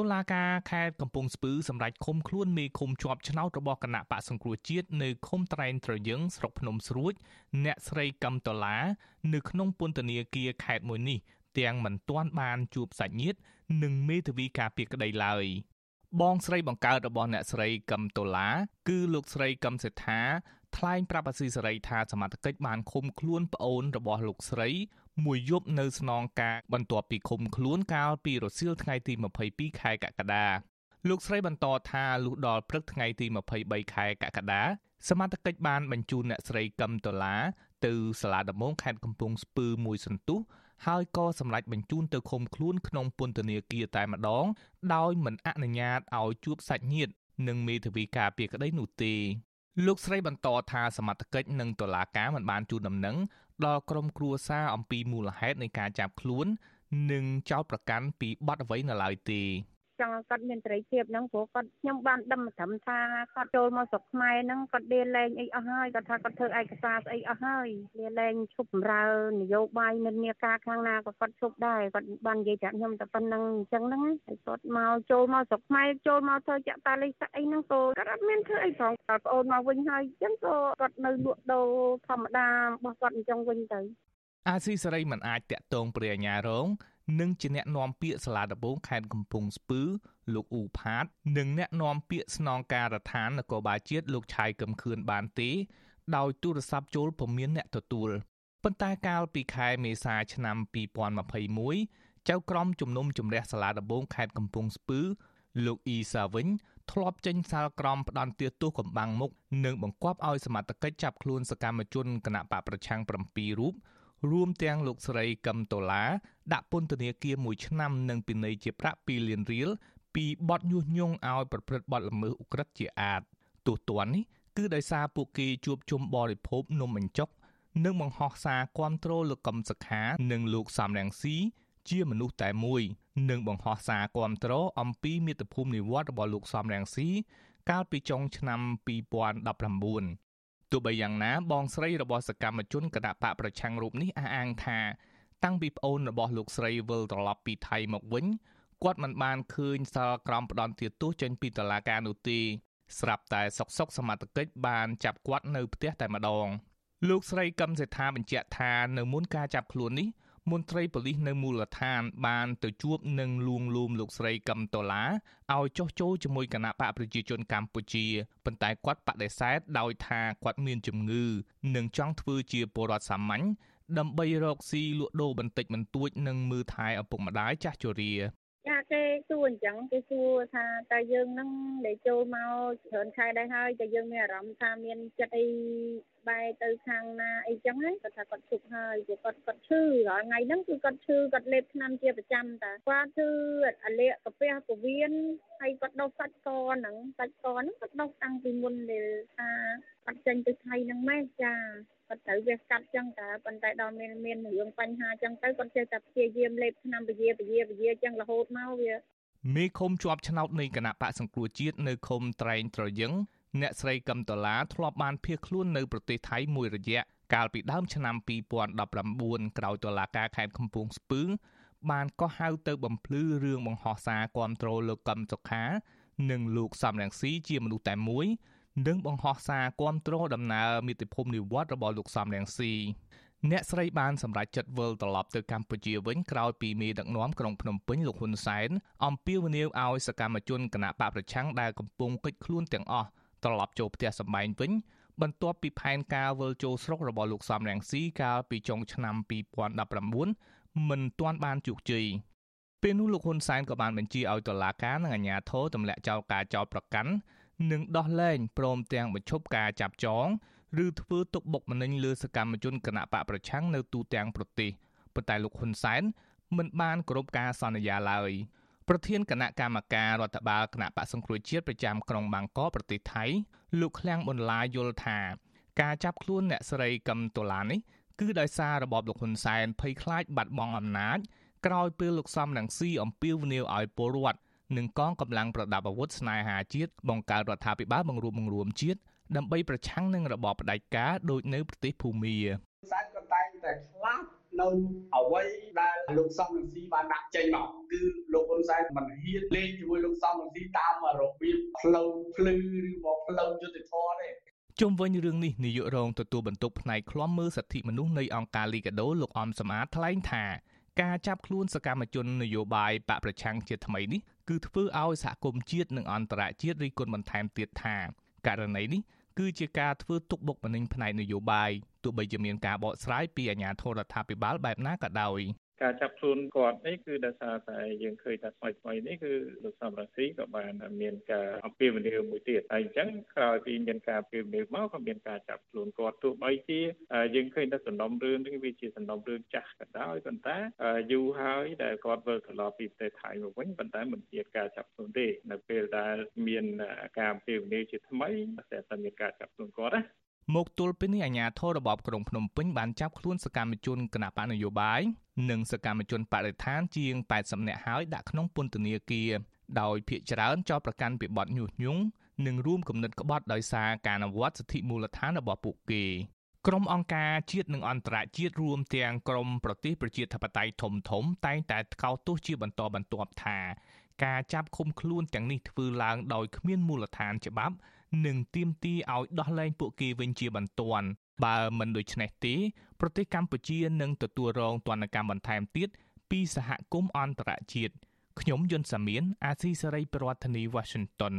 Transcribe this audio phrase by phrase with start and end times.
[0.00, 7.12] តុលាការខេត្តកំពង់ស្ពឺសម្រេចឃុំខ្លួនមេឃុំជាប់ឆ្នោតរបស់គណៈបកសង្គ្រោះជាតិនៅឃុំត្រែងត្រយឹងស្រុកភ្នំស្រួច
[7.64, 8.76] អ្នកស្រីកឹមតឡា
[9.34, 11.18] នៅក្នុងពន្ធនាគារខេត្តមួយនេះ
[11.58, 13.38] ទាំងមិនទាន់បានជួបសាច់ញាតិ
[13.82, 15.44] និងមេធាវីការពារក្តីឡើយ
[16.20, 18.48] បងស្រីបង្កើតរបស់អ្នកស្រីកឹមតឡា
[18.88, 20.20] គឺលោកស្រីកឹមសេដ្ឋា
[20.76, 24.68] ថ្លែងប្រាប់អាស៊ីសេរីថាសមត្ថកិច្ចបានឃុំខ្លួនប្អូនរបស់លោកស្រី
[25.24, 29.12] មួយយប់នៅស្នងការបន្ទាប់ពីឃុំខ្លួនកាលពីរសៀលថ្ងៃទី
[29.46, 30.46] 22ខែកក្កដា
[31.08, 33.26] លោកស្រីបន្តថាលុះដល់ព្រឹកថ្ងៃទី
[33.60, 34.62] 23ខែកក្កដា
[35.08, 37.42] សមត្ថកិច្ចបានបញ្ជូនអ្នកស្រីកឹមដុល្លារ
[37.86, 40.40] ទៅសាលាដំបងខេត្តកំពង់ស្ពឺមួយសន្ទុះ
[40.86, 44.46] ហើយក៏សម្រេចបញ្ជូនទៅឃុំខ្លួនក្នុងពន្ធនាគារតែម្ដង
[44.94, 47.12] ដោយមិនអនុញ្ញាតឲ្យជួបសាច់ញាតិ
[47.48, 49.14] និងមេធាវីការពារក្តីនោះទេ
[49.86, 53.16] លោកស្រីបន្តថាសមត្ថកិច្ចនិងតុលាការមិនបានជូនដំណឹង
[53.64, 56.46] ដល់ក្រុមគ្រួសារអំពីមូលហេតុនៃការចាប់ខ្លួន
[57.10, 59.42] និងចោទប្រកាន់ពីបទអ្វីនៅឡើយទេ
[60.00, 62.98] ចង់គាត់មានសេរីភាពហ្នឹងព្រោះគាត់ខ្ញុំបានដឹងត្រឹមថា
[63.34, 67.68] គាត់ចូលមកស្រុកខ្មែរហ្នឹងគាត់ដេលែងអីអស់ហើយគាត់ថាគាត់ធ្វើឯកសារស្អីអស់ហើយ
[68.00, 81.68] ដេលែងឈប់បម្រើនយោបាយនិន្នាការខាងណាក៏គាត់ឈប់ដែរគាត់បាននិយាយប្រាប់ខ្ញុំតែប៉ុណ្្នឹងអញ្ចឹងហ្នឹងហើយគាត់មកចូលមកស្រុកខ្មែរចូលមកធ្វើចាក់តាលេខសាក់អីហ្នឹងក៏គាត់អត់មានធ្វើអីផងគាត់ប្អូនមកវិញហើយអញ្ចឹងក៏គាត់នៅលក់ដូរ
[82.08, 83.80] ធម្មតារបស់គាត់អញ្ចឹងវិញទៅ
[84.48, 86.66] អាស៊ីសេរីមិនអាចតាក់ទងព្រះអាញារង
[87.18, 89.80] និងជាអ្នកនាំពាក្យសាលាដំបងខេត្តកំពង់ស្ពឺ
[90.34, 91.04] លោកអ៊ូផាត
[91.36, 95.50] និងអ្នកនាំពាក្យស្នងការដ្ឋាននគរបាលជាតិលោកឆៃកឹមខឿនបានទេ
[96.16, 98.10] ដោយទូរស័ព្ទចូលពុំមានអ្នកទទួល
[98.62, 100.56] ប៉ុន្តែកាលពីខែមេសាឆ្នាំ
[101.62, 105.00] 2021ចៅក្រមជំនុំជម្រះសាលាដំបងខេត្តកំពង់ស្ពឺ
[105.66, 106.46] លោកអ៊ីសាវិញ
[106.90, 109.30] ធ្លាប់ចេញសាលក្រមផ្ដន្ទាទោសកំបាំងមុខ
[109.64, 113.74] និងបង្គាប់ឲ្យសមត្ថកិច្ចចាប់ខ្លួនសកម្មជនគណៈបកប្រឆាំង7រូប
[114.30, 116.04] រួមទាំងលោកស្រីកឹមតូឡា
[116.52, 119.68] ដាក់ពន្ធនាគារ1ឆ្នាំនិងពិន័យជាប្រាក់2លានរៀល
[120.14, 123.22] ពីបទញុះញង់ឲ្យប្រព្រឹត្តបទល្មើសឧក្រិដ្ឋជាអាត
[123.66, 124.24] ទោះទណ្ឌនេះ
[124.56, 127.28] គឺដោយសារពួកគេជួបជុំបរិភោគនំបញ្ចុក
[127.84, 131.36] និងបង្ហោះសារគាំទ្រលោកកឹមសុខា និងលោកសំរងស៊ី
[131.88, 132.82] ជាមនុស្សតែមួយ
[133.30, 137.08] និងបង្ហោះសារគាំទ្រអំពីមាតុភូមិនិវត្តរបស់លោកសំរងស៊ី
[137.70, 138.60] កាលពីចុងឆ្នាំ
[139.48, 140.29] 2019
[140.72, 144.78] ទោះបីយ៉ាងណាបងស្រីរបស់សកម្មជនគណបកប្រឆាំងរូបនេះអះអាងថា
[145.44, 148.26] តាំងពីប្អូនរបស់លោកស្រីវិលត្រឡប់ពីថៃមកវិញ
[148.82, 152.38] គាត់មិនបានឃើញសាលក្រមផ្ដន់ទាទោសចេញពីតុលាការនោះទេ
[152.98, 156.46] ស្រាប់តែសុកសុកសមត្ថកិច្ចបានចាប់គាត់នៅផ្ទះតែម្ដង
[157.08, 160.08] លោកស្រីកឹមសេដ្ឋាបញ្ជាក់ថានៅមុនការចាប់ខ្លួននេះ
[160.48, 165.04] មន្ត្រីប៉ូលីសនៅមូលដ្ឋាន បានទៅជួបនិងលួងលោមលោកស្រីកឹមតូឡា
[165.54, 168.06] ឲ្យចុះចូលជាមួយគណៈបកប្រជាជនកម្ពុជា
[168.44, 171.24] ប៉ុន្តែគាត់បដិសេធដោយថាគាត់មានជំងឺ
[171.74, 173.44] និងចង់ធ្វើជាពលរដ្ឋសាមញ្ញ
[173.98, 178.39] ដើម្បីរកស៊ីលក់ដូរបន្តិចបន្តួចនិងមើលថែឪពុកម្ដាយចាស់ជរាចា
[178.92, 181.50] គេសួរអញ្ចឹងគេសួរថាតើយើងនឹង
[181.86, 182.52] ដែលចូលមក
[182.86, 185.46] ច្រើនខែដែរហើយតើយើងមានអារម្មណ៍ថាមានចិត្តអី
[186.28, 193.28] បែរទៅខាងណាអីចឹងហ្នឹងគាត់ថាគាត់ជប់ហើយព្រោះគាត់គាត់ឈឺរាល់ថ្ងៃហ្នឹងគឺគាត់ឈឺគាត់លេបថ្នាំជាប្រចាំតាគាត់ឈឺ
[193.84, 195.12] អាលៀកកាពះពវៀន
[195.60, 199.48] ហើយគាត់ដុសសាច់កហ្នឹងសាច់កហ្នឹងគាត់ដុសតាំងពីមុនដែលថា
[200.04, 201.54] គាត់ចេញទៅថៃហ្នឹងម៉េចចា
[202.10, 208.92] គាត់ត្រូវវាកាត់ចឹងតាប៉ុន្តែដល់មានមានរឿងបញ្ហាចឹងទៅគាត់ចេះតែព្យាយាមលេបថ្នាំពជាពជាពជាចឹងរហូតមកវា
[209.56, 213.12] មេឃុំជាប់ឆ្នោតនៃគណៈបកសង្គ្រោះជាតិនៅឃុំត្រែងត្រយឹង
[213.60, 217.00] អ្នកស្រីកឹមតឡាធ្លាប់បានភៀសខ្លួននៅប្រទេសថៃមួយរយៈ
[217.34, 218.14] កាលពីដើមឆ្នាំ
[218.86, 221.22] 2019ក្រោយតុលាការខេត្តកំពង់ស្ពឺ
[221.90, 225.64] បានកោះហៅទៅបំភ្លឺរឿងបង្ហោះសារគាំទ្រលោកកឹមសុខា
[226.30, 228.26] និងលោកសំរងស៊ីជាមនុស្សតែមួយ
[228.86, 232.72] និងបង្ហោះសារគាំទ្រដំណើរមាតុភូមិនិវត្តរបស់លោកសំរងស៊ី
[233.50, 238.68] អ្នកស្រីបានសម្រេចចិត្តវិលត្រឡប់ទៅកម្ពុជាវិញក្រោយពីមេដឹកនាំក្រុងភ្នំពេញលោកហ៊ុនសែន
[239.06, 243.08] អំពាវនាវឲ្យសកម្មជនគណបកប្រឆាំងដែលកំពុងកិច្ចខ្លួនទាំងអស់
[243.44, 244.72] ត្រឡប់ចូលផ្ទះសម្បែងវិញ
[245.20, 249.14] បន្ទាប់ពីផែនការវិលចូលស្រុករបស់លោកសំរងស៊ីកាលពីចុងឆ្នាំ
[250.02, 252.06] 2019មិនទាន់បានជោគជ័យ
[252.82, 257.12] ពេលនោះលោកហ៊ុនសែនក៏បានបញ្ជាឲ្យតុលាការនិងអាជ្ញាធរទម្លាក់ចោលការចោទប្រកាន់
[257.70, 260.26] និងដោះលែងព្រមទាំងបញ្ឈប់ការចាប់ចង
[260.84, 264.70] ឬធ្វើទុកបុកម្នេញលើសកម្មជនគណបកប្រឆាំងនៅទូទាំងប្រទេស
[265.14, 266.02] ប៉ុន្តែលោកហ៊ុនសែន
[266.56, 268.32] មិនបានគោរពការសន្យាឡើយ។
[268.92, 273.24] ប្រធានគណៈកម្មការរដ្ឋបាលគណៈបកសង្គ្រោះជាតិប្រចាំក្រុងបាងកកប្រទេសថៃ
[273.80, 275.18] លោកឃ្លាំងប៊ុនឡាយល់ថា
[275.80, 277.80] ការចាប់ខ្លួនអ្នកស្រីកឹមតូឡានេះ
[278.20, 281.18] គឺដោយសាររបបលោកហ៊ុនសែនភ័យខ្លាចបាត់បង់អំណាច
[281.66, 284.38] ក្រោយពេលលោកសំរងស៊ីអំពាវនាវឲ្យពលរដ្ឋ
[284.76, 289.00] និងកងកម្លាំងប្រដាប់អាវុធស្នេហាជាតិបង្កើតរដ្ឋាភិបាលបង្រួបបង្រួមជាតិ
[289.36, 292.36] ដើម្បីប្រឆាំងនឹងរបបផ្ដាច់ការដូចនៅប្រទេសភូមា
[292.92, 294.22] សែនក៏តែងតែខ្លាច
[294.60, 294.68] នៅ
[295.16, 295.42] អ្វី
[295.80, 298.00] ដែលលោកសំរងស៊ីបានដាក់ចេញមកគឺ
[298.32, 302.54] លោកហ៊ុនសែនមិនហ៊ានលេងជាមួយលោកសំរងស៊ីតាមរបៀបផ្លូវភ្លឺ
[302.90, 304.28] ឬមកផ្លូវយុត្តិធម៌ទេ
[304.80, 310.44] ជុំវិញរឿងនេះនាយករងទទួលបន្ទុកផ្នែកឃ្លាំមើលសិទ្ធិមនុស្សនៃអង្គការលីកាដូលោកអំសមាថ្លែងថា
[311.00, 317.96] ការចាប់ខ្លួនសកម្មជននយោបាយបកប្រឆាំងជាថ្មីនេះគឺធ្វើឲ្យសហគមន៍ជាតិនិងអន្តរជាតិរិះគន់បន្ថែមទៀតថា
[318.46, 319.02] ករណីនេះ
[319.38, 321.70] គឺជាការធ្វើទុកបុកម្នេញផ្នែកនយោបាយ
[322.02, 325.40] ទោះបីជាមានការបកស្រាយពីអាជ្ញាធររដ្ឋាភិបាលបែបណាក៏ដោយ
[325.82, 329.32] ការចាប់ខ្លួនគាត់នេះគឺដោយសារតែយើងឃើញថាថ្មីថ្មីនេះគឺ
[329.64, 336.80] លោកសំរងស៊ីក៏បានមានការអំពាវនាវមួយទៀតហើយអញ្ចឹងក្រោយពីមានការអំពាវនាវមកក៏មានការចាប់ខ្លួនគាត់ទោះបីជា
[337.34, 340.56] យើងឃើញថាសំណុំរឿងនេះវាជាសំណុំរឿងចាស់ក៏ដោយប៉ុន្តែ
[341.12, 346.16] យូរហើយដែលគាត់វិលត្រឡប់ពីប្រទេសថៃមកវិញប៉ុន្តែមិនមានការចាប់ខ្លួនទេនៅពេលដែល
[346.48, 346.64] មាន
[347.18, 348.30] ការអំពាវនាវជាថ្មី
[348.88, 350.02] តែមានការចាប់ខ្លួនគាត់ណា
[350.54, 355.00] មកទល់ពេលនេះអាជ្ញាធររបបក្រុងភ្នំពេញបានចាប់ខ្លួនសកម្មជនគណបកនយោបាយ
[355.50, 359.30] និងសកម្មជនបរិស្ថានជាង80នាក់ហើយដាក់ក្នុងពន្ធនាគារ
[359.80, 362.02] ដោយភ្នាក់ច្រើនចោទប្រកាន់ពីបទញុះញង់
[362.46, 366.04] និងរួមគំនិតក្បត់ដោយសារការអនុវត្តសិទ្ធិមូលដ្ឋានរបស់ពួកគេ
[366.66, 373.58] ក្រុមអង្គការជាតិនិងអន្តរជាតិរួមទាំងក្រុមប្រទេសប្រជាធិបតេយ្យធំធំតែងតែថ្កោលទោសជាបន្តបន្ទាប់ថា
[374.24, 377.76] ការចាប់ឃុំខ្លួនទាំងនេះធ្វើឡើងដោយគ្មានមូលដ្ឋានច្បាប់
[378.26, 381.06] និងទាមទារឲ្យដោះលែងពួកគេវិញជាបន្ទាន់
[381.44, 382.54] បើមិនដូច្នេះទេ
[383.00, 385.88] ប្រទេសកម្ពុជានឹងទទួលរងទណ្ឌកម្មបន្ថែមទៀត
[386.30, 387.94] ពីសហគមន៍អន្តរជាតិ
[388.40, 391.34] ខ្ញុំយុនសាមៀនអាស៊ីសេរីប្រធានាធិបតី Washington